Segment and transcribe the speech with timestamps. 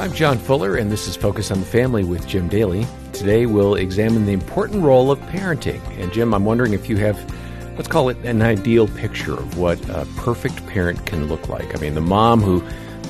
[0.00, 2.86] I'm John Fuller, and this is Focus on the Family with Jim Daly.
[3.12, 5.82] Today we'll examine the important role of parenting.
[6.00, 7.18] And Jim, I'm wondering if you have,
[7.76, 11.76] let's call it an ideal picture of what a perfect parent can look like.
[11.76, 12.60] I mean, the mom who,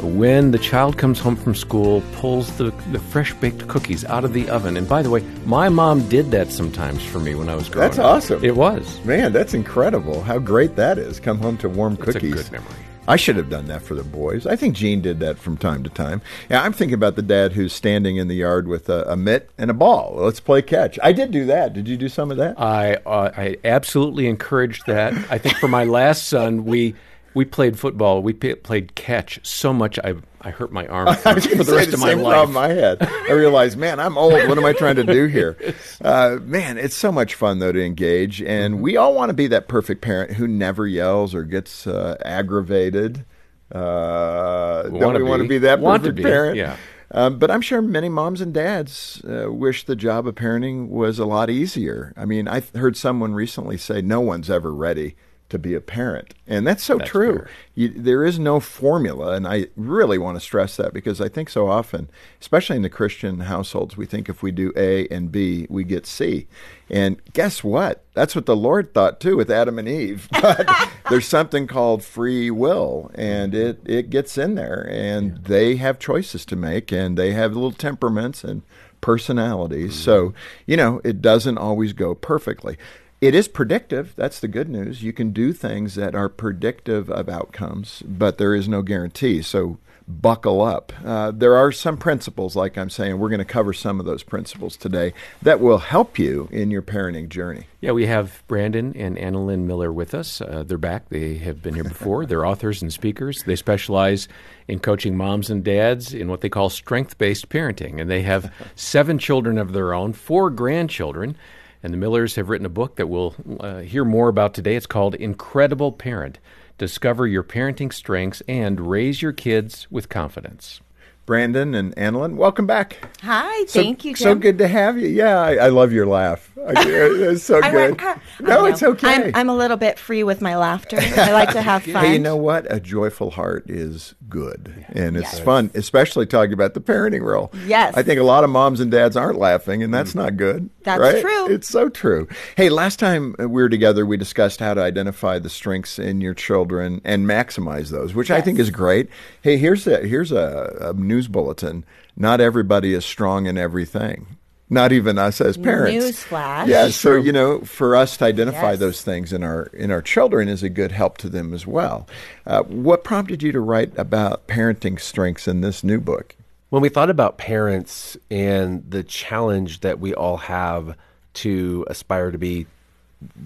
[0.05, 4.33] when the child comes home from school, pulls the, the fresh baked cookies out of
[4.33, 4.77] the oven.
[4.77, 7.87] And by the way, my mom did that sometimes for me when I was growing
[7.87, 8.15] That's up.
[8.15, 8.45] That's awesome.
[8.45, 8.99] It was.
[9.05, 10.23] Man, that's incredible.
[10.23, 11.21] How great that is.
[11.21, 12.35] Come home to warm It's cookies.
[12.35, 12.80] good memory.
[13.11, 14.47] I should have done that for the boys.
[14.47, 16.23] I think Jean did that from time to time.
[16.49, 19.51] Yeah, I'm thinking about the dad who's standing in the yard with a, a mitt
[19.59, 20.15] and a ball.
[20.15, 20.97] Let's play catch.
[21.03, 21.73] I did do that.
[21.73, 22.61] Did you do some of that?
[22.61, 25.13] I uh, I absolutely encouraged that.
[25.29, 26.95] I think for my last son, we
[27.35, 28.23] we played football.
[28.23, 31.91] We p- played catch so much I I hurt my arm for, for the rest
[31.91, 32.33] the of my same life.
[32.33, 33.03] problem I had.
[33.03, 34.33] I realized, man, I'm old.
[34.49, 35.57] What am I trying to do here?
[36.03, 38.83] Uh, man, it's so much fun though to engage, and Mm-hmm.
[38.83, 43.25] we all want to be that perfect parent who never yells or gets uh, aggravated.
[43.73, 45.59] Uh, don't Wanna we want to be.
[45.59, 46.57] that Want perfect parent?
[46.57, 46.77] yeah.
[47.13, 51.19] Um, but I'm sure many moms and dads uh, wish the job of parenting was
[51.19, 52.13] a lot easier.
[52.17, 55.17] I mean, I heard someone recently say no one's ever ready
[55.51, 57.47] to be a parent, and that's so That's true.
[57.75, 61.51] You, there is no formula, and I really want to stress that because I think
[61.51, 62.09] so often,
[62.41, 66.07] especially in the Christian households, we think if we do A and B, we get
[66.07, 66.47] C.
[66.89, 68.05] And guess what?
[68.15, 70.29] That's what the Lord thought too with Adam and Eve.
[70.41, 70.69] But
[71.11, 76.45] there's something called free will, and it, it gets in there, and they have choices
[76.47, 78.63] to make, and they have little temperaments and
[79.01, 79.95] personalities.
[79.95, 80.37] So, mm-hmm.
[80.67, 82.77] you know, it doesn't always go perfectly.
[83.21, 84.15] It is predictive.
[84.17, 85.03] That's the good news.
[85.03, 89.43] You can do things that are predictive of outcomes, but there is no guarantee.
[89.43, 89.77] So
[90.09, 90.93] buckle up.
[91.05, 94.23] Uh, there are some principles, like I'm saying, we're going to cover some of those
[94.23, 97.67] principles today that will help you in your parenting journey.
[97.83, 100.41] Yeah, we have Brandon and Annalyn Miller with us.
[100.41, 101.11] Uh, they're back.
[101.11, 102.25] They have been here before.
[102.27, 103.43] They're authors and speakers.
[103.45, 104.29] They specialize
[104.67, 108.01] in coaching moms and dads in what they call strength based parenting.
[108.01, 111.37] And they have seven children of their own, four grandchildren.
[111.83, 114.77] And the Millers have written a book that we'll uh, hear more about today.
[114.77, 116.39] It's called Incredible Parent
[116.79, 120.81] Discover Your Parenting Strengths and Raise Your Kids with Confidence.
[121.27, 123.09] Brandon and Annalyn, welcome back.
[123.23, 125.09] Hi, So- thank you, So good to have you.
[125.09, 126.50] Yeah, I, I love your laugh.
[126.67, 127.75] I, it's so I good.
[127.91, 128.65] went, "Ah." I no, know.
[128.67, 129.15] it's okay.
[129.15, 130.99] I'm, I'm a little bit free with my laughter.
[131.01, 132.05] I like to have fun.
[132.05, 132.71] Hey, you know what?
[132.73, 135.41] A joyful heart is good, and it's Yes.
[135.41, 137.51] fun, especially talking about the parenting role.
[137.67, 137.95] Yes.
[137.97, 140.71] I think a lot of moms and dads aren't laughing, and that's not good.
[140.85, 141.21] That's right?
[141.21, 141.49] true.
[141.53, 142.27] It's so true.
[142.57, 146.35] Hey, last time we were together, we discussed how to identify the strengths in your
[146.35, 149.09] children and maximize those, which I think is great.
[149.43, 151.85] Hey, here's a here's a, a news bulletin.
[152.17, 154.37] Not everybody is strong in everything.
[154.73, 156.25] Not even us as parents.
[156.25, 156.69] Newsflash.
[156.69, 158.79] Yeah, so you know, for us to identify Yes.
[158.79, 162.07] those things in our in our children is a good help to them as well.
[162.47, 166.37] Uh, what prompted you to write about parenting strengths in this new book?
[166.69, 170.97] When we thought about parents and the challenge that we all have
[171.35, 172.67] to aspire to be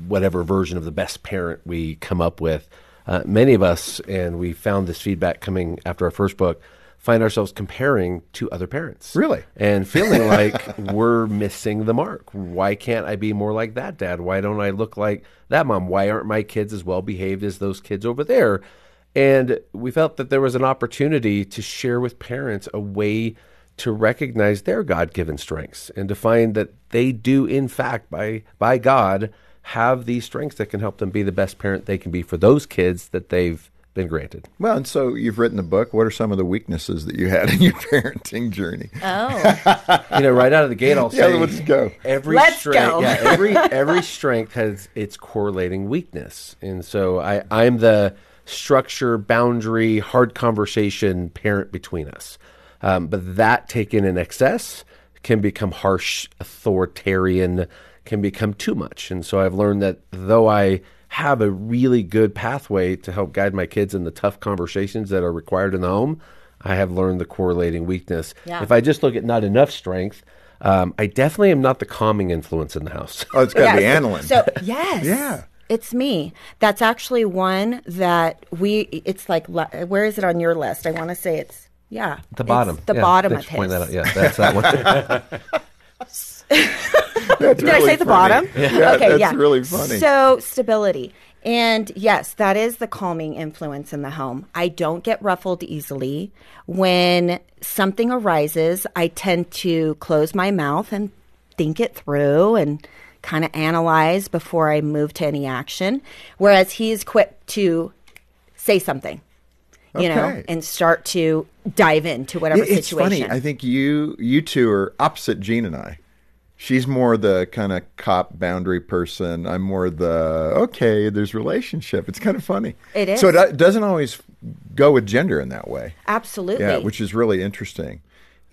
[0.06, 2.68] whatever version of the best parent we come up with,
[3.06, 6.60] uh, many of us, and we found this feedback coming after our first book,
[7.04, 9.14] find ourselves comparing to other parents.
[9.14, 9.44] Really?
[9.56, 12.30] And feeling like we're missing the mark.
[12.32, 14.22] Why can't I be more like that dad?
[14.22, 15.86] Why don't I look like that mom?
[15.86, 18.62] Why aren't my kids as well behaved as those kids over there?
[19.14, 23.36] And we felt that there was an opportunity to share with parents a way
[23.76, 28.78] to recognize their God-given strengths and to find that they do in fact by by
[28.78, 29.30] God
[29.62, 32.36] have these strengths that can help them be the best parent they can be for
[32.36, 34.48] those kids that they've been granted.
[34.58, 35.94] Well, and so you've written the book.
[35.94, 38.90] What are some of the weaknesses that you had in your parenting journey?
[39.02, 41.92] Oh, You know, right out of the gate I'll Yeah, say let's go.
[42.04, 43.00] Every Let's strength, go.
[43.00, 48.14] yeah, every every strength has its correlating weakness, and so I I'm the
[48.46, 52.36] structure, boundary, hard conversation parent between us.
[52.82, 54.84] Um, but that taken in excess
[55.22, 57.66] can become harsh, authoritarian,
[58.04, 59.10] can become too much.
[59.10, 60.82] And so I've learned that though I
[61.14, 65.22] have a really good pathway to help guide my kids in the tough conversations that
[65.22, 66.20] are required in the home,
[66.60, 68.34] I have learned the correlating weakness.
[68.44, 68.62] Yeah.
[68.62, 70.24] If I just look at not enough strength,
[70.60, 73.24] um, I definitely am not the calming influence in the house.
[73.34, 74.00] Oh, it's got to be Yes.
[74.02, 74.22] Annalyn.
[74.24, 75.44] So yes, Yeah.
[75.68, 76.32] it's me.
[76.58, 78.80] That's actually one that we.
[79.04, 80.84] It's like where is it on your list?
[80.86, 82.78] I want to say it's yeah, The it's bottom.
[82.86, 83.88] the Yeah, bottom thanks of for pointing his.
[83.90, 84.06] that out.
[84.06, 84.54] Yeah, that's that
[85.52, 85.60] one.
[87.40, 88.44] Did I say the funny.
[88.44, 88.48] bottom?
[88.56, 89.34] Yeah, okay, that's yeah.
[89.34, 89.98] really funny.
[89.98, 91.12] So stability.
[91.44, 94.46] And yes, that is the calming influence in the home.
[94.54, 96.32] I don't get ruffled easily.
[96.66, 101.10] When something arises, I tend to close my mouth and
[101.58, 102.86] think it through and
[103.22, 106.00] kind of analyze before I move to any action.
[106.38, 107.92] Whereas he is quick to
[108.56, 109.20] say something.
[109.96, 111.46] you know, and start to
[111.76, 113.28] dive into whatever It- it's situation.
[113.28, 113.30] funny.
[113.30, 115.98] I think you you two are opposite Jean and I.
[116.64, 119.46] She's more the kind of cop boundary person.
[119.46, 121.10] I'm more the okay.
[121.10, 122.08] There's relationship.
[122.08, 122.74] It's kind of funny.
[122.94, 123.20] It is.
[123.20, 124.22] So it uh, doesn't always
[124.74, 125.92] go with gender in that way.
[126.06, 126.64] Absolutely.
[126.64, 128.00] Yeah, which is really interesting.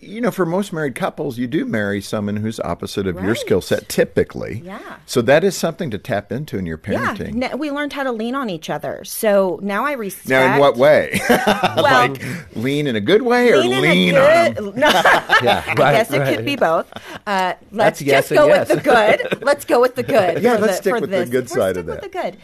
[0.03, 3.61] You know, for most married couples, you do marry someone who's opposite of your skill
[3.61, 4.63] set, typically.
[4.65, 4.79] Yeah.
[5.05, 7.43] So that is something to tap into in your parenting.
[7.43, 9.03] n- we learned how to lean on each other.
[9.03, 10.29] So now I respect.
[10.29, 11.21] Now, in what way?
[11.29, 14.75] Well, like lean in a good way or lean, lean, in on?
[14.75, 14.87] No,
[15.43, 16.35] Yeah, I right, guess it right.
[16.35, 16.91] could be both.
[17.27, 19.43] Uh, let's That's yes just go and with the good.
[19.43, 20.41] Let's go with the good.
[20.41, 22.01] Yeah, let's the- stick with the good Let's side stick of with that.
[22.01, 22.37] the good.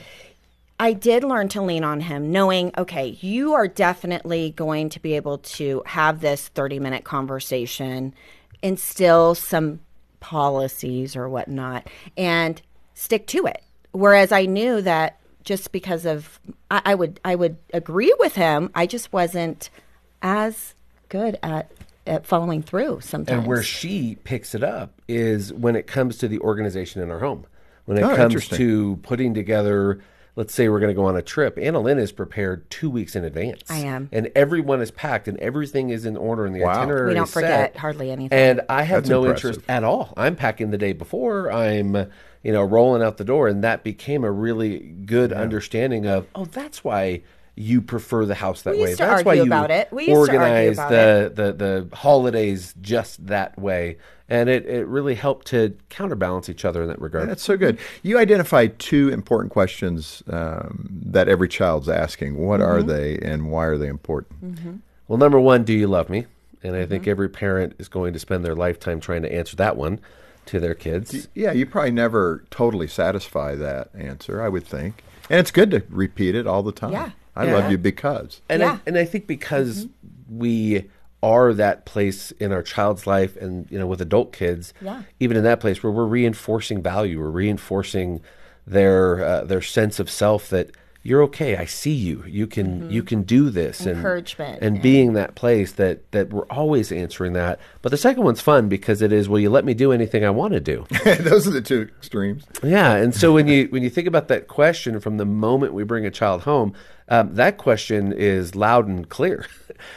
[0.80, 5.14] I did learn to lean on him, knowing, okay, you are definitely going to be
[5.14, 8.14] able to have this 30 minute conversation,
[8.62, 9.80] instill some
[10.20, 12.62] policies or whatnot, and
[12.94, 13.64] stick to it.
[13.92, 16.40] Whereas I knew that just because of,
[16.70, 19.70] I, I would, I would agree with him, I just wasn't
[20.22, 20.76] as
[21.10, 21.72] good at,
[22.06, 23.40] at following through sometimes.
[23.40, 27.20] And where she picks it up is when it comes to the organization in our
[27.20, 27.46] home.
[27.86, 30.02] When it Oh, comes to putting together,
[30.38, 33.26] let's say we're going to go on a trip, Annalyn is prepared two weeks in
[33.26, 33.64] advance.
[33.70, 34.08] I am.
[34.14, 36.78] And everyone is packed and everything is in order and the Wow.
[36.84, 37.42] itinerary We don't is set.
[37.42, 38.38] forget hardly anything.
[38.38, 39.50] And I have That's no impressive.
[39.56, 40.14] interest at all.
[40.16, 41.52] I'm packing the day before.
[41.52, 41.96] I'm,
[42.44, 43.48] you know, rolling out the door.
[43.48, 47.24] And that became a really good understanding of, oh, that's why
[47.60, 48.90] you prefer the house that We way.
[48.90, 49.92] used to That's why you about it.
[49.92, 51.54] We used to argue organize about the, the
[51.90, 53.98] the holidays just that way.
[54.30, 57.30] And it, it really helped to counterbalance each other in that regard.
[57.30, 57.80] That's so good.
[58.04, 62.38] You identified two important questions um, that every child's asking.
[62.38, 62.88] What are Mm-hmm.
[62.90, 64.82] they and why are they important?
[65.08, 66.26] Well, number one, do you love me?
[66.62, 66.90] And I Mm-hmm.
[66.90, 70.00] think every parent is going to spend their lifetime trying to answer that one
[70.48, 71.28] to their kids.
[71.34, 75.04] Yeah, you probably never totally satisfy that answer, I would think.
[75.30, 76.92] And it's good to repeat it all the time.
[76.92, 77.12] Yeah.
[77.38, 77.54] I Yeah.
[77.56, 78.42] love you because.
[78.50, 78.74] And Yeah.
[78.74, 79.88] I, and I think because
[80.30, 80.86] we
[81.24, 85.04] are that place in our child's life, and you know, with adult kids, Yeah.
[85.20, 88.22] even in that place where we're reinforcing value, we're reinforcing
[88.66, 90.72] their uh, their sense of self that
[91.04, 91.56] you're okay.
[91.56, 92.24] I see you.
[92.28, 93.80] You can you can do this.
[93.80, 93.98] and- Mm-hmm.
[94.00, 97.60] Encouragement and, and- being that place that that we're always answering that.
[97.82, 99.30] But the second one's fun because it is.
[99.30, 100.86] Will you let me do anything I want to do?
[101.22, 102.46] Those are the two extremes.
[102.62, 105.84] Yeah, and so when you when you think about that question from the moment we
[105.84, 106.74] bring a child home,
[107.10, 109.46] um, that question is loud and clear.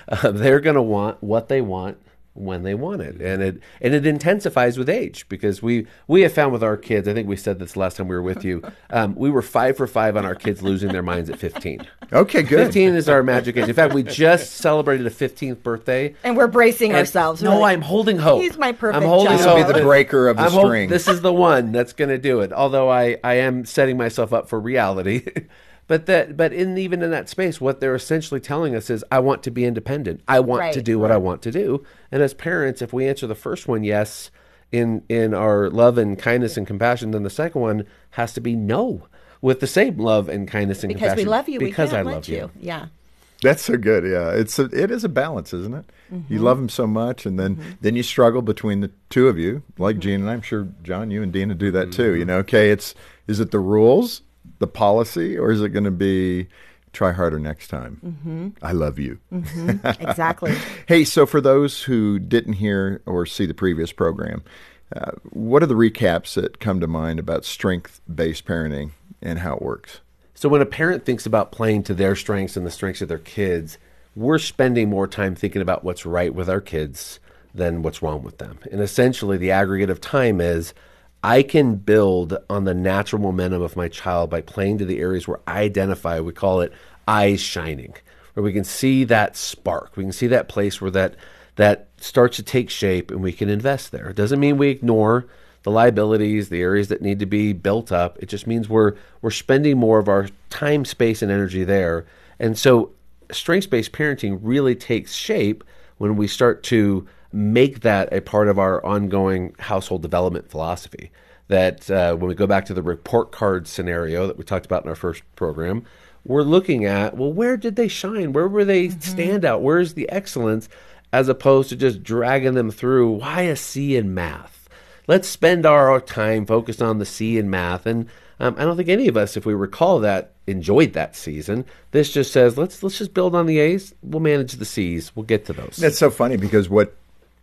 [0.09, 1.97] Uh, they're going to want what they want
[2.35, 6.33] when they want it, and it and it intensifies with age because we we have
[6.35, 7.09] found with our kids.
[7.09, 8.63] I think we said this last time we were with you.
[8.91, 11.87] Um, we were five for five on our kids losing their minds at fifteen.
[12.13, 12.67] Okay, good.
[12.67, 13.69] 15 is our magic age.
[13.69, 16.15] In fact, we just celebrated a 15th birthday.
[16.25, 17.41] and we're bracing And- ourselves.
[17.43, 18.43] No, like, I'm holding hope.
[18.43, 19.41] He's my perfect I'm holding child.
[19.41, 20.89] This will be the breaker of the I'm hope- string.
[20.91, 22.53] this is the one that's going to do it.
[22.53, 25.25] Although I, I am setting myself up for reality.
[25.91, 29.19] but that but in even in that space, what they're essentially telling us is, I
[29.19, 30.21] want to be independent.
[30.29, 31.85] I want to do what I want to do.
[32.13, 34.31] And as parents, if we answer the first one yes,
[34.71, 38.55] in in our love and kindness and compassion, then the second one has to be
[38.55, 39.09] no.
[39.41, 41.17] With the same love and kindness and compassion.
[41.17, 42.53] because we love you, Because we can't I let love you.
[42.61, 42.87] Yeah.
[43.43, 44.05] That's so good.
[44.05, 45.87] Yeah, it's a, it is a balance, isn't it?
[46.13, 46.33] Mm-hmm.
[46.33, 47.71] You love them so much, and then mm-hmm.
[47.81, 50.03] then you struggle between the two of you, like mm-hmm.
[50.03, 51.97] Jean and I'm sure John, you and Dena do that mm-hmm.
[51.97, 52.15] too.
[52.15, 52.95] You know, okay, it's
[53.27, 54.23] is it the rules,
[54.61, 56.47] the policy, or is it going to be
[56.93, 58.01] try harder next time?
[58.05, 58.65] Mm-hmm.
[58.65, 59.19] I love you.
[59.33, 60.55] Exactly.
[60.87, 64.43] Hey, so for those who didn't hear or see the previous program,
[64.95, 68.91] uh, what are the recaps that come to mind about strength based parenting
[69.23, 70.01] and how it works?
[70.35, 73.19] So when a parent thinks about playing to their strengths and the strengths of their
[73.19, 73.79] kids,
[74.17, 77.21] we're spending more time thinking about what's right with our kids
[77.55, 78.59] than what's wrong with them.
[78.73, 80.75] And essentially the aggregate of time is
[81.23, 85.29] I can build on the natural momentum of my child by playing to the areas
[85.29, 86.73] where I identify, we call it
[87.07, 87.95] eyes shining,
[88.35, 89.97] where we can see that spark.
[89.97, 91.17] We can see that place where that
[91.57, 94.09] that starts to take shape and we can invest there.
[94.09, 95.27] It doesn't mean we ignore
[95.63, 98.19] the liabilities, the areas that need to be built up.
[98.21, 102.07] It just means we're we're spending more of our time, space, and energy there.
[102.39, 102.93] And so,
[103.31, 105.63] strengths-based parenting really takes shape
[105.99, 111.11] when we start to make that a part of our ongoing household development philosophy.
[111.49, 114.85] That uh, when we go back to the report card scenario that we talked about
[114.85, 115.85] in our first program,
[116.25, 118.33] we're looking at well, where did they shine?
[118.33, 119.63] Where were they stand out?
[119.63, 120.69] Where's the excellence?
[121.13, 123.11] As opposed to just dragging them through.
[123.11, 124.61] Why a C in math?
[125.11, 127.85] let's spend our time focused on the C in math.
[127.85, 128.07] And
[128.39, 131.65] um, I don't think any of us, if we recall that, enjoyed that season.
[131.91, 133.93] This just says let's let's just build on the A's.
[134.03, 135.15] We'll manage the C's.
[135.15, 135.77] We'll get to those.
[135.77, 136.97] That's so funny because what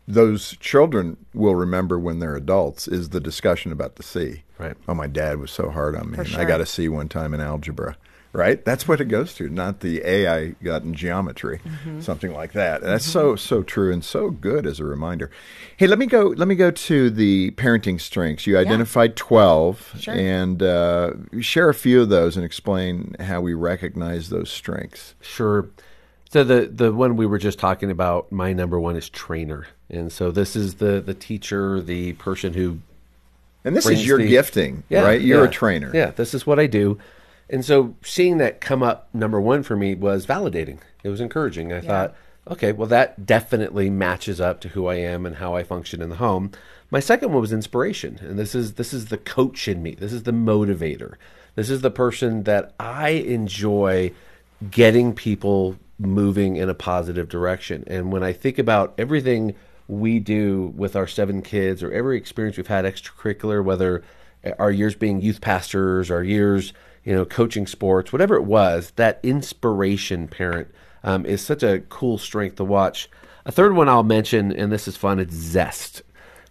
[0.07, 4.43] those children will remember when they're adults is the discussion about the C.
[4.57, 4.75] Right.
[4.87, 6.17] Oh, my dad was so hard on me.
[6.19, 7.97] and I got a C one time in algebra.
[8.33, 8.63] right?
[8.65, 12.01] That's what it goes to, not the A I got in geometry, Mm-hmm.
[12.01, 12.81] something like that.
[12.81, 15.29] And that's so so true and so good as a reminder.
[15.75, 16.27] Hey, let me go.
[16.37, 18.45] Let me go to the parenting strengths.
[18.47, 20.13] You identified twelve, Sure.
[20.13, 25.15] and uh, share a few of those and explain how we recognize those strengths.
[25.21, 25.69] Sure.
[26.29, 30.11] So the the one we were just talking about, my number one is trainer, and
[30.11, 32.79] so this is the the teacher, the person who
[33.63, 35.21] And this is your the- gifting, Yeah, right?
[35.21, 35.49] You're yeah.
[35.49, 35.91] a trainer.
[35.93, 36.97] Yeah, this is what I do.
[37.49, 40.79] And so seeing that come up number one for me was validating.
[41.03, 41.71] It was encouraging.
[41.71, 42.13] I thought,
[42.49, 46.09] okay, well, that definitely matches up to who I am and how I function in
[46.09, 46.51] the home.
[46.91, 49.95] My second one was inspiration, and this is this is the coach in me.
[49.95, 51.13] This is the motivator.
[51.55, 54.11] This is the person that I enjoy
[54.69, 57.83] getting people moving in a positive direction.
[57.87, 59.55] And when I think about everything
[59.87, 64.03] we do with our seven kids or every experience we've had extracurricular, whether
[64.59, 66.73] our years being youth pastors, our years,
[67.03, 70.67] you know, coaching sports, whatever it was, that inspiration parent
[71.03, 73.09] um, is such a cool strength to watch.
[73.45, 76.03] A third one I'll mention, and this is fun, it's zest.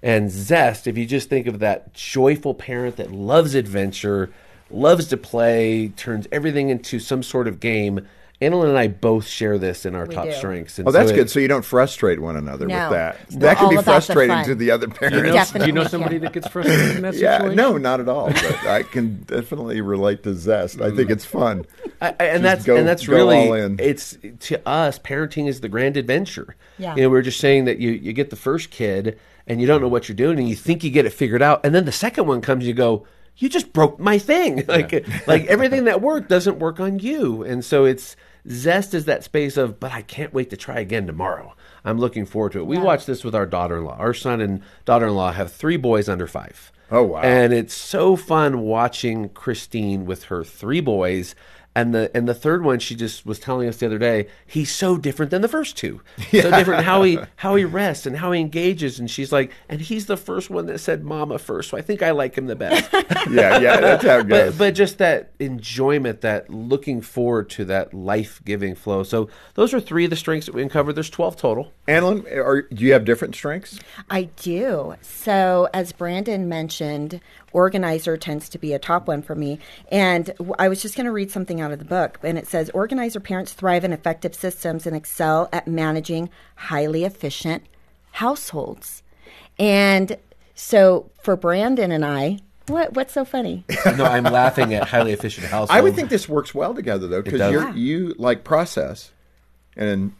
[0.02, 4.30] And zest, if you just think of that joyful parent that loves adventure,
[4.70, 8.06] loves to play, turns everything into some sort of game.
[8.40, 10.32] Annalyn and I both share this in our top do.
[10.32, 10.78] strengths.
[10.78, 11.30] And Oh, that's so it- good.
[11.30, 12.74] So you don't frustrate one another No.
[12.82, 13.16] with that.
[13.28, 15.26] It's that can be about the frustrating to the other Do you parents.
[15.28, 15.90] know, Definitely do you know can.
[15.90, 17.56] somebody that gets frustrated in that Yeah, situation?
[17.56, 18.26] no, not at all.
[18.28, 20.80] But I can definitely relate to zest.
[20.82, 21.64] I think it's fun.
[22.02, 23.78] I, I- and that's go- and that's go really all in.
[23.80, 26.56] it's to us parenting is the grand adventure.
[26.78, 26.94] Yeah.
[26.94, 29.66] You know, we are just saying that you you get the first kid and you
[29.66, 31.86] don't know what you're doing and you think you get it figured out and then
[31.86, 33.06] the second one comes you go
[33.38, 37.64] you just broke my thing like like everything that worked doesn't work on you and
[37.64, 38.16] so it's
[38.50, 41.54] zest is that space of but I can't wait to try again tomorrow.
[41.84, 42.66] I'm looking forward to it.
[42.66, 43.96] We watch this with our daughter-in-law.
[43.98, 46.72] Our son and daughter-in-law have 3 boys under 5.
[46.90, 47.20] Oh, wow.
[47.20, 51.34] And it's so fun watching Christine with her three boys.
[51.76, 54.74] And the and the third one, she just was telling us the other day, he's
[54.74, 56.00] so different than the first two.
[56.30, 58.98] So different how he how he rests and how he engages.
[58.98, 62.02] And she's like, and he's the first one that said "mama" first, so I think
[62.02, 62.90] I like him the best.
[63.28, 64.52] Yeah, yeah, that's how it goes.
[64.52, 69.02] but but just that enjoyment, that looking forward to that life giving flow.
[69.02, 70.94] So those are three of the strengths that we uncovered.
[70.94, 71.72] There's twelve total.
[71.88, 73.80] Annalyn, are, do you have different strengths?
[74.08, 74.94] I do.
[75.02, 77.20] So, as Brandon mentioned,
[77.56, 79.58] organizer tends to be a top one for me.
[79.90, 82.70] And I was just going to read something out of the book, and it says
[82.70, 87.64] organizer parents thrive in effective systems and excel at managing highly efficient
[88.12, 89.02] households.
[89.58, 90.16] And
[90.54, 93.64] so, for Brandon and I, what what's so funny?
[93.96, 95.72] no, I'm laughing at highly efficient households.
[95.72, 97.74] I would think this works well together though, because you Yeah.
[97.74, 99.10] you like process
[99.76, 100.12] and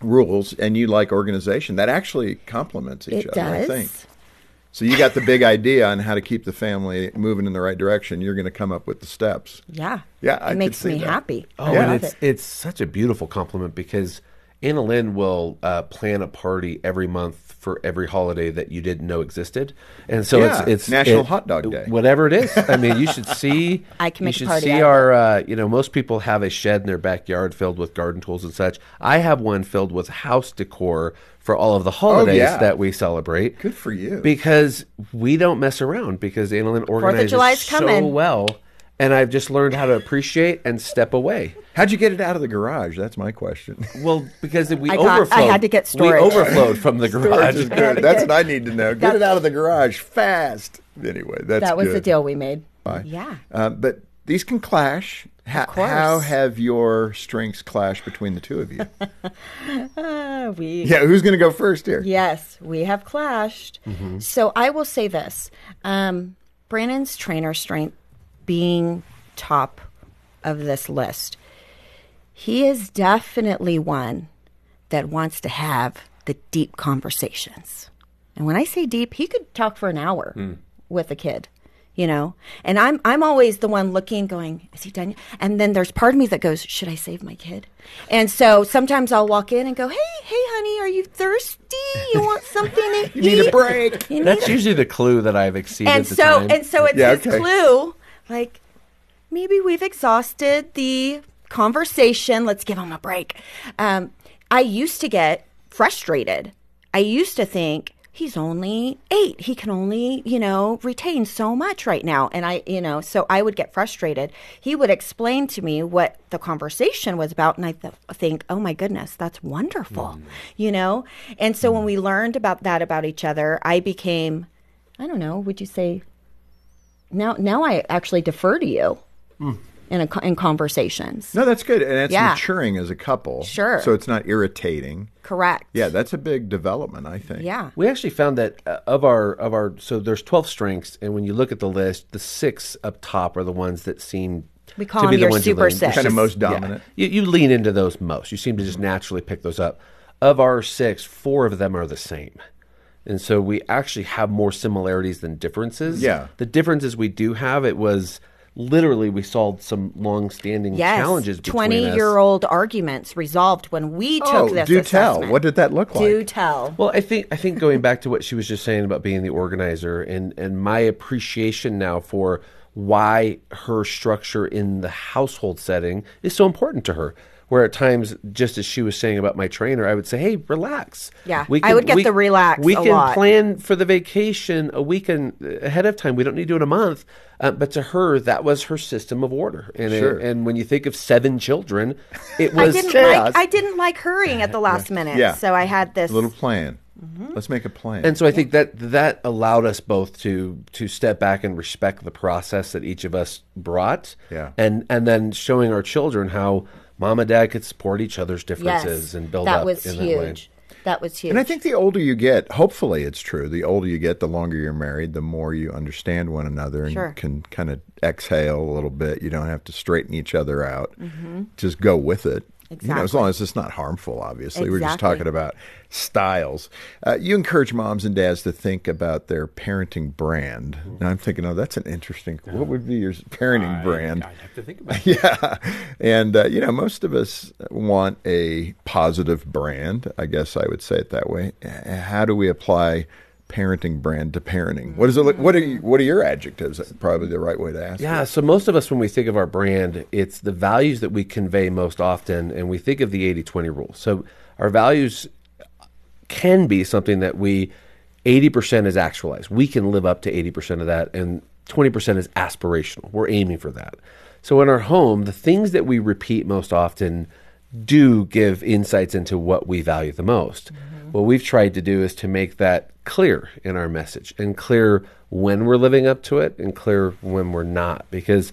[0.00, 1.76] rules, and you like organization.
[1.76, 3.54] That actually complements each It other.
[3.54, 3.90] I think.
[4.74, 7.60] So you got the big idea on how to keep the family moving in the
[7.60, 8.20] right direction.
[8.20, 9.62] You're going to come up with the steps.
[9.68, 10.00] Yeah.
[10.20, 11.06] Yeah, it could makes me that.
[11.06, 11.46] happy.
[11.60, 11.82] Oh, Yeah.
[11.82, 12.18] and love it's it.
[12.20, 14.20] it's such a beautiful compliment because
[14.64, 19.20] Annalyn will uh, plan a party every month for every holiday that you didn't know
[19.20, 19.72] existed,
[20.08, 21.84] and so Yeah, it's it's National it- Hot Dog Day.
[21.88, 22.52] whatever it is.
[22.56, 23.84] I mean, you should see.
[24.00, 25.12] I can you make a should party see out of our.
[25.12, 28.44] Uh, you know, most people have a shed in their backyard filled with garden tools
[28.44, 28.78] and such.
[29.00, 32.56] I have one filled with house decor for all of the holidays Oh, yeah.
[32.58, 33.58] that we celebrate.
[33.58, 34.20] Good for you.
[34.22, 38.12] Because we don't mess around because Annalyn organizes July's so coming.
[38.12, 38.46] well,
[38.98, 41.54] and I've just learned how to appreciate and step away.
[41.74, 42.96] How'd you get it out of the garage?
[42.96, 43.84] That's my question.
[44.02, 45.50] Well, because we I got- I overflowed.
[45.50, 46.22] had to get We storage.
[46.22, 47.56] overflowed from the garage.
[47.56, 47.96] is good.
[47.98, 48.94] That's what I need to know.
[48.94, 50.80] Get it out of the garage fast.
[51.04, 51.96] Anyway, that's that was good.
[51.96, 52.62] the deal we made.
[52.84, 53.02] Bye.
[53.04, 53.36] Yeah.
[53.50, 55.26] Uh, but these can clash.
[55.46, 55.90] Ha- course.
[55.90, 58.86] how have your strengths clashed between the two of you?
[59.96, 62.02] Uh, we yeah, who's going to go first here?
[62.04, 63.80] Yes, we have clashed.
[63.86, 64.18] Mm-hmm.
[64.20, 65.50] So I will say this
[65.84, 66.36] um,
[66.68, 67.96] Brandon's trainer strength
[68.46, 69.02] being
[69.36, 69.80] top
[70.42, 71.36] of this list,
[72.32, 74.28] he is definitely one
[74.90, 75.96] that wants to have
[76.26, 77.90] the deep conversations.
[78.36, 80.52] And when I say deep, he could talk for an hour Hmm.
[80.88, 81.48] with a kid.
[81.96, 82.34] You know,
[82.64, 85.92] and I'm I'm always the one looking, going, "Is he done?" yet?" And then there's
[85.92, 87.68] part of me that goes, "Should I save my kid?"
[88.10, 91.76] And so sometimes I'll walk in and go, "Hey, hey, honey, are you thirsty?
[92.12, 94.10] You want something to You need a break.
[94.10, 96.50] Need That's a-" usually the clue that I've exceeded and the so time.
[96.50, 97.38] and so it's Yeah, his okay.
[97.38, 97.94] clue.
[98.28, 98.60] Like
[99.30, 102.44] maybe we've exhausted the conversation.
[102.44, 103.40] Let's give him a break.
[103.78, 104.12] Um,
[104.50, 106.52] I used to get frustrated.
[106.92, 109.40] I used to think he's only eight.
[109.40, 112.30] He can only, you know, retain so much right now.
[112.32, 114.30] And I, you know, so I would get frustrated.
[114.60, 117.56] He would explain to me what the conversation was about.
[117.56, 120.20] And I th- think, oh my goodness, that's wonderful,
[120.56, 121.04] you know?
[121.38, 124.46] And so when we learned about that about each other, I became,
[124.96, 126.02] I don't know, would you say,
[127.14, 128.98] now now I actually defer to you.
[129.40, 129.58] And
[129.90, 131.34] in a, in conversations.
[131.34, 132.30] No, that's good, and that's Yeah.
[132.30, 133.44] maturing as a couple.
[133.44, 133.82] Sure.
[133.82, 135.10] So it's not irritating.
[135.22, 135.64] Correct.
[135.74, 137.42] Yeah, that's a big development, I think.
[137.42, 137.70] Yeah.
[137.76, 141.24] We actually found that uh, of our of our so there's 12 strengths, and when
[141.24, 144.86] you look at the list, the six up top are the ones that seem We
[144.86, 145.94] call to be the your ones you super lean- six.
[145.94, 146.50] Kind of most Yeah.
[146.50, 146.82] dominant.
[146.96, 148.32] You, you lean into those most.
[148.32, 149.78] You seem to just naturally pick those up.
[150.22, 152.38] Of our six, four of them are the same.
[153.06, 156.00] And so we actually have more similarities than differences.
[156.02, 156.28] Yeah.
[156.38, 158.20] The differences we do have, it was
[158.56, 160.98] literally we solved some long-standing Yes.
[160.98, 161.52] challenges between.
[161.54, 165.22] Twenty-year-old arguments resolved when we oh, took Oh, this do assessment.
[165.24, 165.30] tell.
[165.32, 166.04] What did that look like?
[166.04, 166.72] Do tell.
[166.78, 169.22] Well, I think I think going back to what she was just saying about being
[169.22, 172.40] the organizer and and my appreciation now for
[172.74, 177.14] why her structure in the household setting is so important to her.
[177.48, 180.36] Where at times, just as she was saying about my trainer, I would say, "Hey,
[180.36, 183.14] relax." Yeah, I would get the relax We a can lot.
[183.14, 186.16] plan for the vacation a weekend ahead of time.
[186.16, 187.04] We don't need to do it a month.
[187.40, 189.70] Uh, but to her, that was her system of order.
[189.74, 190.18] And it- Sure.
[190.18, 191.96] and when you think of seven children,
[192.38, 193.34] it was I was didn't chaos.
[193.34, 195.16] like I didn't like hurrying at the last minute.
[195.18, 195.34] Yeah.
[195.34, 196.78] So I had this A little plan.
[197.04, 197.34] Mm-hmm.
[197.34, 198.04] Let's make a plan.
[198.06, 202.04] And so I think that that allowed us both to to step back and respect
[202.04, 204.14] the process that each of us brought.
[204.30, 204.52] Yeah.
[204.56, 206.66] And and then showing our children how
[206.98, 209.96] mom and dad could support each other's yes, differences and build that up was in
[209.96, 210.26] that way.
[210.28, 210.50] huge.
[210.84, 211.30] That was huge.
[211.30, 213.48] And I think the older you get, hopefully it's true.
[213.48, 216.92] The older you get, the longer you're married, the more you understand one another and
[216.92, 217.12] Sure.
[217.16, 219.22] can kind of exhale a little bit.
[219.22, 220.94] You don't have to straighten each other out.
[221.00, 221.44] Mm-hmm.
[221.56, 222.44] Just go with it.
[222.82, 224.70] You know, as long as it's not harmful, obviously.
[224.70, 225.54] We're just talking about
[225.90, 226.68] styles.
[227.06, 230.78] Uh, you encourage moms and dads to think about their parenting brand.
[230.84, 232.40] And I'm thinking, oh, that's an interesting.
[232.44, 234.24] What would be your parenting brand?
[234.24, 235.22] I'd have to think about it.
[235.22, 235.58] Yeah.
[236.00, 240.12] And, uh, you know, most of us want a positive brand.
[240.18, 241.52] I guess I would say it that way.
[241.62, 243.06] How do we apply
[243.54, 244.96] parenting brand to parenting?
[244.96, 245.22] What is it?
[245.22, 246.80] look- What are you, what are your adjectives?
[246.98, 248.00] Probably the right way to ask.
[248.00, 248.26] Yeah, it.
[248.26, 251.22] so most of us, when we think of our brand, it's the values that we
[251.24, 253.90] convey most often, and we think of the 80 20 rule.
[253.94, 254.24] So
[254.58, 255.28] our values
[256.28, 257.70] can be something that we
[258.26, 259.50] 80% is actualized.
[259.50, 263.10] We can live up to 80% of that, and 20% is aspirational.
[263.12, 263.94] We're aiming for that.
[264.42, 267.26] So in our home, the things that we repeat most often
[267.84, 270.72] do give insights into what we value the most.
[270.72, 270.93] Mm-hmm.
[271.14, 275.06] What we've tried to do is to make that clear in our message and clear
[275.28, 278.06] when we're living up to it and clear when we're not.
[278.10, 278.52] Because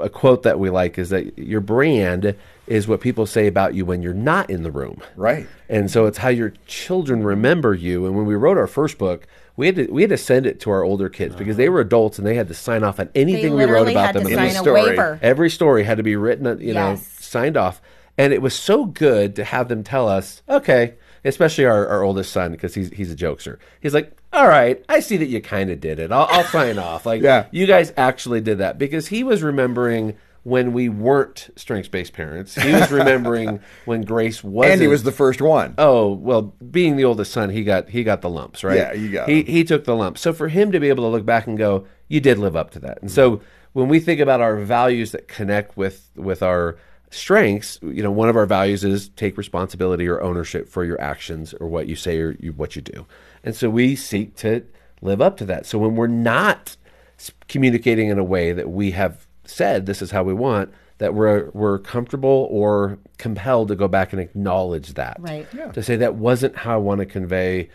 [0.00, 2.34] a quote that we like is that your brand
[2.66, 5.02] is what people say about you when you're not in the room.
[5.14, 5.46] Right.
[5.68, 8.06] And so it's how your children remember you.
[8.06, 10.58] And when we wrote our first book, we had to we had to send it
[10.60, 11.72] to our older kids because they uh-huh.
[11.72, 14.24] were adults and they had to sign off on anything we wrote about had them.
[14.24, 14.82] to in sign the a story.
[14.84, 15.18] waiver.
[15.20, 17.82] Every story had to be written, you know, signed off.
[18.16, 22.32] And it was so good to have them tell us, okay, especially our, our oldest
[22.32, 23.58] son, because he's, he's a jokester.
[23.80, 26.12] He's like, all right, I see that you kind of did it.
[26.12, 27.06] I'll, I'll sign off.
[27.06, 27.46] Like, Yeah.
[27.50, 32.54] you guys actually did that because he was remembering when we weren't strengths based parents.
[32.54, 34.74] He was remembering when Grace wasn't.
[34.74, 35.74] And he was the first one.
[35.78, 38.76] Oh well, being the oldest son, he got he got the lumps, right?
[38.76, 40.20] Yeah, you got he he took the lumps.
[40.20, 42.70] So for him to be able to look back and go, you did live up
[42.72, 43.02] to that.
[43.02, 43.44] And so mm-hmm.
[43.74, 46.78] when we think about our values that connect with with our
[47.10, 51.52] strengths, you know, one of our values is take responsibility or ownership for your actions
[51.54, 53.06] or what you say or you, what you do.
[53.44, 54.64] And so we seek to
[55.02, 55.66] live up to that.
[55.66, 56.76] So when we're not
[57.48, 61.50] communicating in a way that we have said this is how we want, that we're
[61.50, 65.16] we're comfortable or compelled to go back and acknowledge that.
[65.18, 65.48] Right.
[65.52, 65.72] Yeah.
[65.72, 67.70] To say that wasn't how I want to convey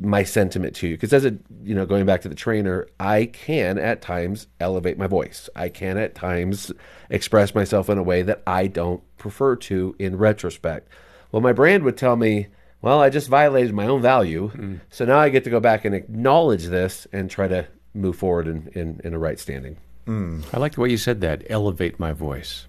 [0.00, 0.94] my sentiment to you.
[0.94, 4.98] Because as a you know, going back to the trainer, I can at times elevate
[4.98, 5.48] my voice.
[5.56, 6.72] I can at times
[7.10, 10.88] express myself in a way that I don't prefer to in retrospect.
[11.32, 12.48] Well, my brand would tell me,
[12.80, 14.50] well, I just violated my own value.
[14.54, 14.80] Mm.
[14.90, 18.46] So now I get to go back and acknowledge this and try to move forward
[18.46, 19.76] in, in, in a right standing.
[20.06, 20.44] Mm.
[20.54, 21.44] I like the way you said that.
[21.50, 22.66] Elevate my voice.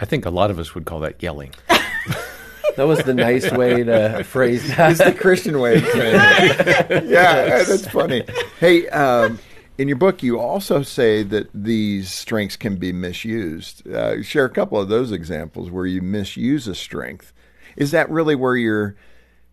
[0.00, 1.52] I think a lot of us would call that yelling.
[2.78, 4.90] That was the nice way to phrase that.
[4.92, 7.04] It's the Christian way of saying it.
[7.06, 8.22] yeah, that's funny.
[8.60, 9.40] Hey, um,
[9.78, 13.84] in your book, you also say that these strengths can be misused.
[13.88, 17.32] Uh, share a couple of those examples where you misuse a strength.
[17.76, 18.94] Is that really where you're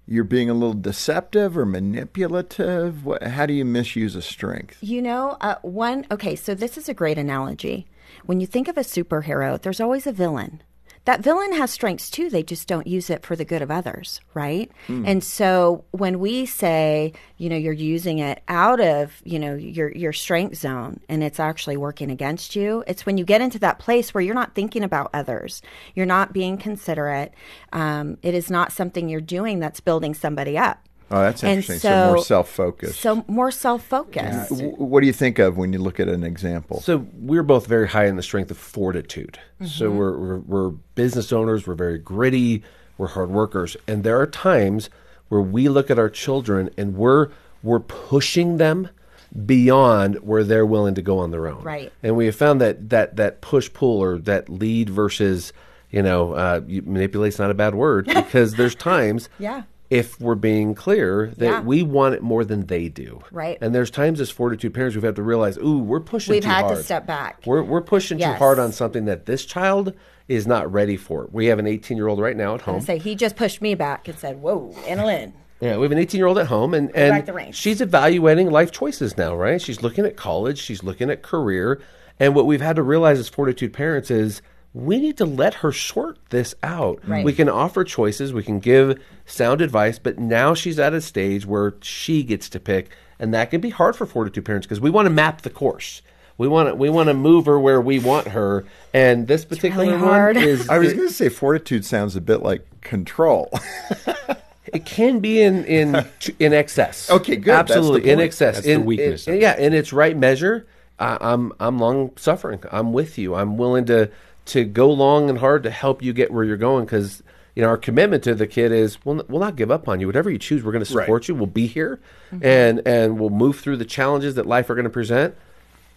[0.06, 3.06] you're being a little deceptive or manipulative?
[3.06, 4.78] What, how do you misuse a strength?
[4.82, 7.88] You know, uh, one, okay, so this is a great analogy.
[8.28, 10.62] When you think of a superhero, there's always a villain.
[11.06, 14.22] That villain has strengths too, they just don't use it for the good of others,
[14.34, 14.72] right?
[15.06, 19.92] And so when we say, you know, you're using it out of, you know, your
[19.92, 23.80] your strength zone and it's actually working against you, it's when you get into that
[23.80, 25.62] place where you're not thinking about others.
[25.94, 27.34] You're not being considerate.
[27.72, 30.80] Um, it is not something you're doing that's building somebody up.
[31.12, 31.80] Oh, that's And interesting.
[31.80, 33.00] So, more self-focused.
[33.00, 34.50] So more self-focused.
[34.50, 36.82] W- what do you think of when you look at an example?
[36.82, 39.38] So we're both very high in the strength of fortitude.
[39.66, 39.98] So Mm-hmm.
[39.98, 41.68] we're, we're we're business owners.
[41.68, 42.64] We're very gritty.
[42.98, 44.90] We're hard workers, and there are times
[45.28, 47.30] where we look at our children and we're
[47.62, 48.90] we're pushing them
[49.46, 51.62] beyond where they're willing to go on their own.
[51.64, 51.92] Right.
[52.04, 55.52] And we have found that that that push pull or that lead versus
[55.92, 59.64] you know uh, you, manipulate's not a bad word because there's times Yeah.
[59.96, 61.62] If we're being clear that Yeah.
[61.62, 63.22] we want it more than they do.
[63.32, 63.58] Right.
[63.62, 66.50] And there's times as fortitude parents we've had to realize, ooh, we're pushing We've too
[66.50, 66.86] had to hard.
[66.86, 67.42] step back.
[67.46, 69.94] We're, we're pushing too hard on something that this child
[70.28, 71.30] is not ready for.
[71.32, 72.82] We have an 18 year old right now at home.
[72.82, 76.18] Say he just pushed me back and said, "Whoa, Annalyn." Yeah, we have an 18
[76.18, 79.62] year old at home, and, and she's evaluating life choices now, right?
[79.62, 81.80] She's looking at college, she's looking at career.
[82.20, 84.42] And what we've had to realize as fortitude parents is
[84.76, 87.00] we need to let her sort this out.
[87.08, 87.24] Right.
[87.24, 91.46] We can offer choices, we can give sound advice, but now she's at a stage
[91.46, 92.90] where she gets to pick.
[93.18, 96.02] And that can be hard for fortitude parents because we want to map the course.
[96.38, 99.86] We want to we want to move her where we want her, and this particular
[99.86, 100.36] really one hard.
[100.36, 103.50] is I was going to say fortitude sounds a bit like control.
[104.74, 106.06] It can be in in
[106.38, 107.10] in excess.
[107.16, 107.54] Okay, good.
[107.54, 108.56] That's the Absolutely in excess.
[108.56, 110.68] That's the in, weakness in- yeah, in its right measure.
[111.00, 112.62] I, I'm I'm long suffering.
[112.70, 113.36] I'm with you.
[113.36, 114.12] I'm willing to
[114.46, 117.24] to go long and hard to help you get where you're going because
[117.56, 120.08] you know our commitment to the kid is we'll we'll not give up on you.
[120.08, 121.28] Whatever you choose, we're going to support Right.
[121.30, 121.36] you.
[121.36, 122.00] We'll be here,
[122.42, 125.36] and and we'll move through the challenges that life are going to present.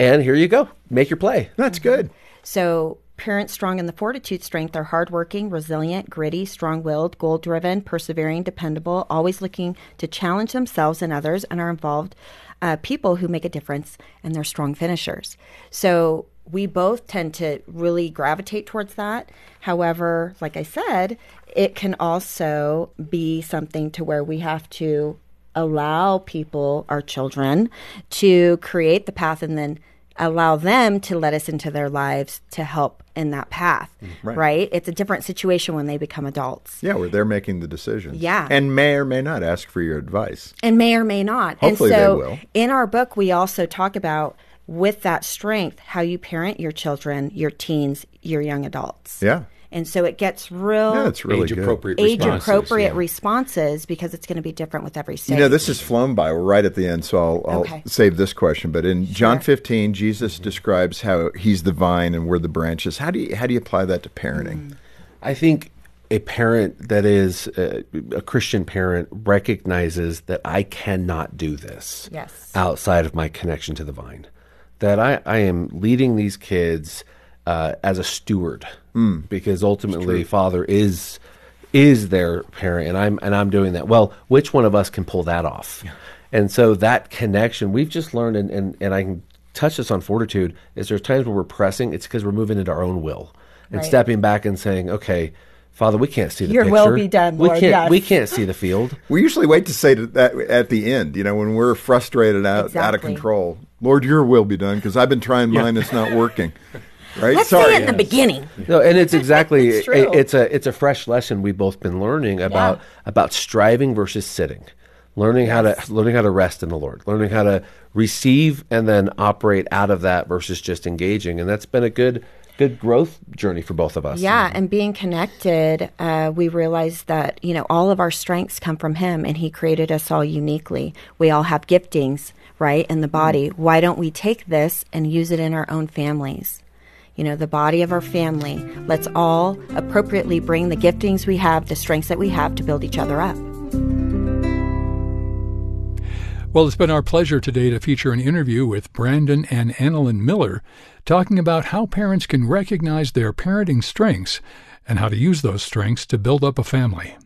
[0.01, 0.69] And here you go.
[0.91, 1.51] Make your play.
[1.57, 2.11] That's good.
[2.45, 7.83] So, parents strong in the fortitude strength are hardworking, resilient, gritty, strong willed, goal driven,
[7.83, 12.15] persevering, dependable, always looking to challenge themselves and others, and are involved
[12.63, 15.37] uh, people who make a difference and they're strong finishers.
[15.71, 19.31] So, we both tend to really gravitate towards that.
[19.61, 21.19] However, like I said,
[21.55, 25.19] it can also be something to where we have to
[25.55, 27.71] allow people, our children,
[28.11, 29.79] to create the path and then
[30.19, 33.95] allow them to let us into their lives to help in that path.
[34.03, 34.29] Mm-hmm.
[34.29, 34.37] right.
[34.37, 34.69] Right?
[34.73, 36.83] It's a different situation when they become adults.
[36.83, 38.19] Yeah, where they're making the decisions.
[38.19, 38.47] Yeah.
[38.51, 40.55] And may or may not ask for your advice.
[40.63, 41.59] And may or may not.
[41.59, 42.39] Hopefully and they so will.
[42.55, 44.37] in our book we also talk about
[44.69, 49.21] with that strength how you parent your children, your teens, your young adults.
[49.21, 49.45] Yeah.
[49.71, 51.59] And so it gets real Yeah, it's really age good.
[51.59, 52.97] appropriate age responses, appropriate yeah.
[52.97, 55.35] responses because it's going to be different with every stage.
[55.37, 56.33] You know, this is flown by.
[56.33, 57.83] We're right at the end, so I'll, I'll Okay.
[57.85, 58.71] save this question.
[58.73, 62.97] But in John 15, Jesus describes how he's the vine and we're the branches.
[62.97, 64.75] How do you how do you apply that to parenting?
[65.23, 65.71] I think
[66.11, 72.51] a parent that is uh, a Christian parent recognizes that I cannot do this Yes.
[72.55, 74.27] outside of my connection to the vine.
[74.81, 77.05] That I, I am leading these kids
[77.47, 78.67] uh, as a steward
[79.29, 81.21] because ultimately Father is
[81.73, 83.87] is their parent and I'm and I'm doing that.
[83.89, 85.85] Well, which one of us can pull that off?
[86.33, 89.23] And so that connection we've just learned and, and, and I can
[89.55, 92.71] touch this on fortitude is there's times where we're pressing, it's because we're moving into
[92.71, 93.33] our own will
[93.71, 93.87] and Right.
[93.87, 95.33] stepping back and saying, Okay,
[95.73, 96.73] Father, we can't see the Your picture.
[96.91, 97.91] will be done, we can't yes.
[97.91, 98.97] we can't see the field.
[99.09, 102.75] We usually wait to say that at the end, you know, when we're frustrated, out,
[102.77, 103.59] out of control.
[103.81, 106.53] Lord, your will be done because I've been trying mine, it's not working.
[107.19, 107.35] Right?
[107.35, 107.65] Let's Sorry.
[107.65, 108.47] say it in the beginning.
[108.69, 112.01] No, and it's exactly It's it- it's a it's a fresh lesson we've both been
[112.01, 112.85] learning about Yeah.
[113.07, 114.65] about striving versus sitting.
[115.17, 118.87] Learning how to learning how to rest in the Lord, learning how to receive and
[118.87, 122.25] then operate out of that versus just engaging, and that's been a good
[122.57, 124.21] good growth journey for both of us.
[124.21, 128.77] Yeah, and being connected, uh, we realized that you know all of our strengths come
[128.77, 130.95] from Him, and He created us all uniquely.
[131.19, 133.13] We all have giftings, right, in the mm-hmm.
[133.13, 133.49] body.
[133.49, 136.63] Why don't we take this and use it in our own families?
[137.17, 138.59] You know, the body of our family.
[138.87, 142.85] Let's all appropriately bring the giftings we have, the strengths that we have, to build
[142.85, 143.37] each other up.
[146.51, 150.63] Well, it's been our pleasure today to feature an interview with Brandon and Annalyn Miller
[151.05, 154.41] talking about how parents can recognize their parenting strengths
[154.89, 157.17] and how to use those strengths to build up a family.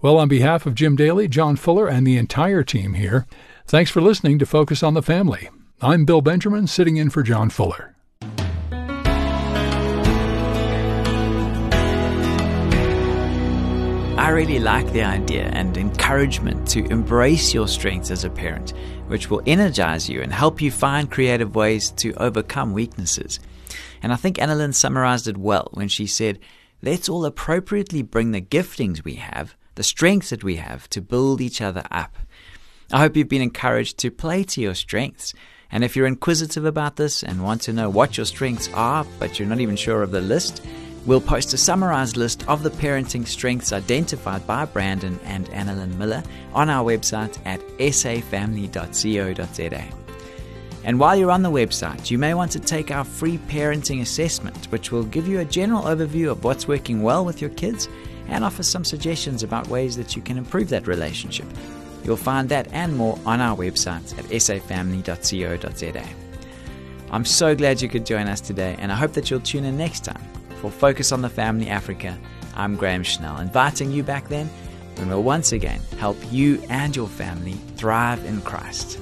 [0.00, 3.26] Well, on behalf of Jim Daly, John Fuller, and the entire team here,
[3.66, 5.50] thanks for listening to Focus on the Family.
[5.82, 7.96] I'm Bill Benjamin, sitting in for John Fuller.
[14.16, 18.74] I really like the idea and encouragement to embrace your strengths as a parent,
[19.08, 23.40] which will energize you and help you find creative ways to overcome weaknesses.
[24.00, 26.38] And I think Annalyn summarized it well when she said,
[26.82, 31.40] Let's all appropriately bring the giftings we have, the strengths that we have, to build
[31.40, 32.16] each other up.
[32.92, 35.34] I hope you've been encouraged to play to your strengths.
[35.70, 39.38] And if you're inquisitive about this and want to know what your strengths are, but
[39.38, 40.66] you're not even sure of the list,
[41.06, 46.22] We'll post a summarized list of the parenting strengths identified by Brandon and Annalyn Miller
[46.52, 48.64] on our website at safamily.co.za.
[50.84, 54.66] And while you're on the website, you may want to take our free parenting assessment,
[54.66, 57.88] which will give you a general overview of what's working well with your kids
[58.28, 61.46] and offer some suggestions about ways that you can improve that relationship.
[62.04, 66.04] You'll find that and more on our website at safamily.co.za.
[67.10, 69.76] I'm so glad you could join us today, and I hope that you'll tune in
[69.76, 70.22] next time
[70.60, 72.18] for Focus on the Family Africa.
[72.54, 74.48] I'm Graham Schnell, inviting you back then
[74.96, 78.98] when we'll once again help you and your family thrive in Christ.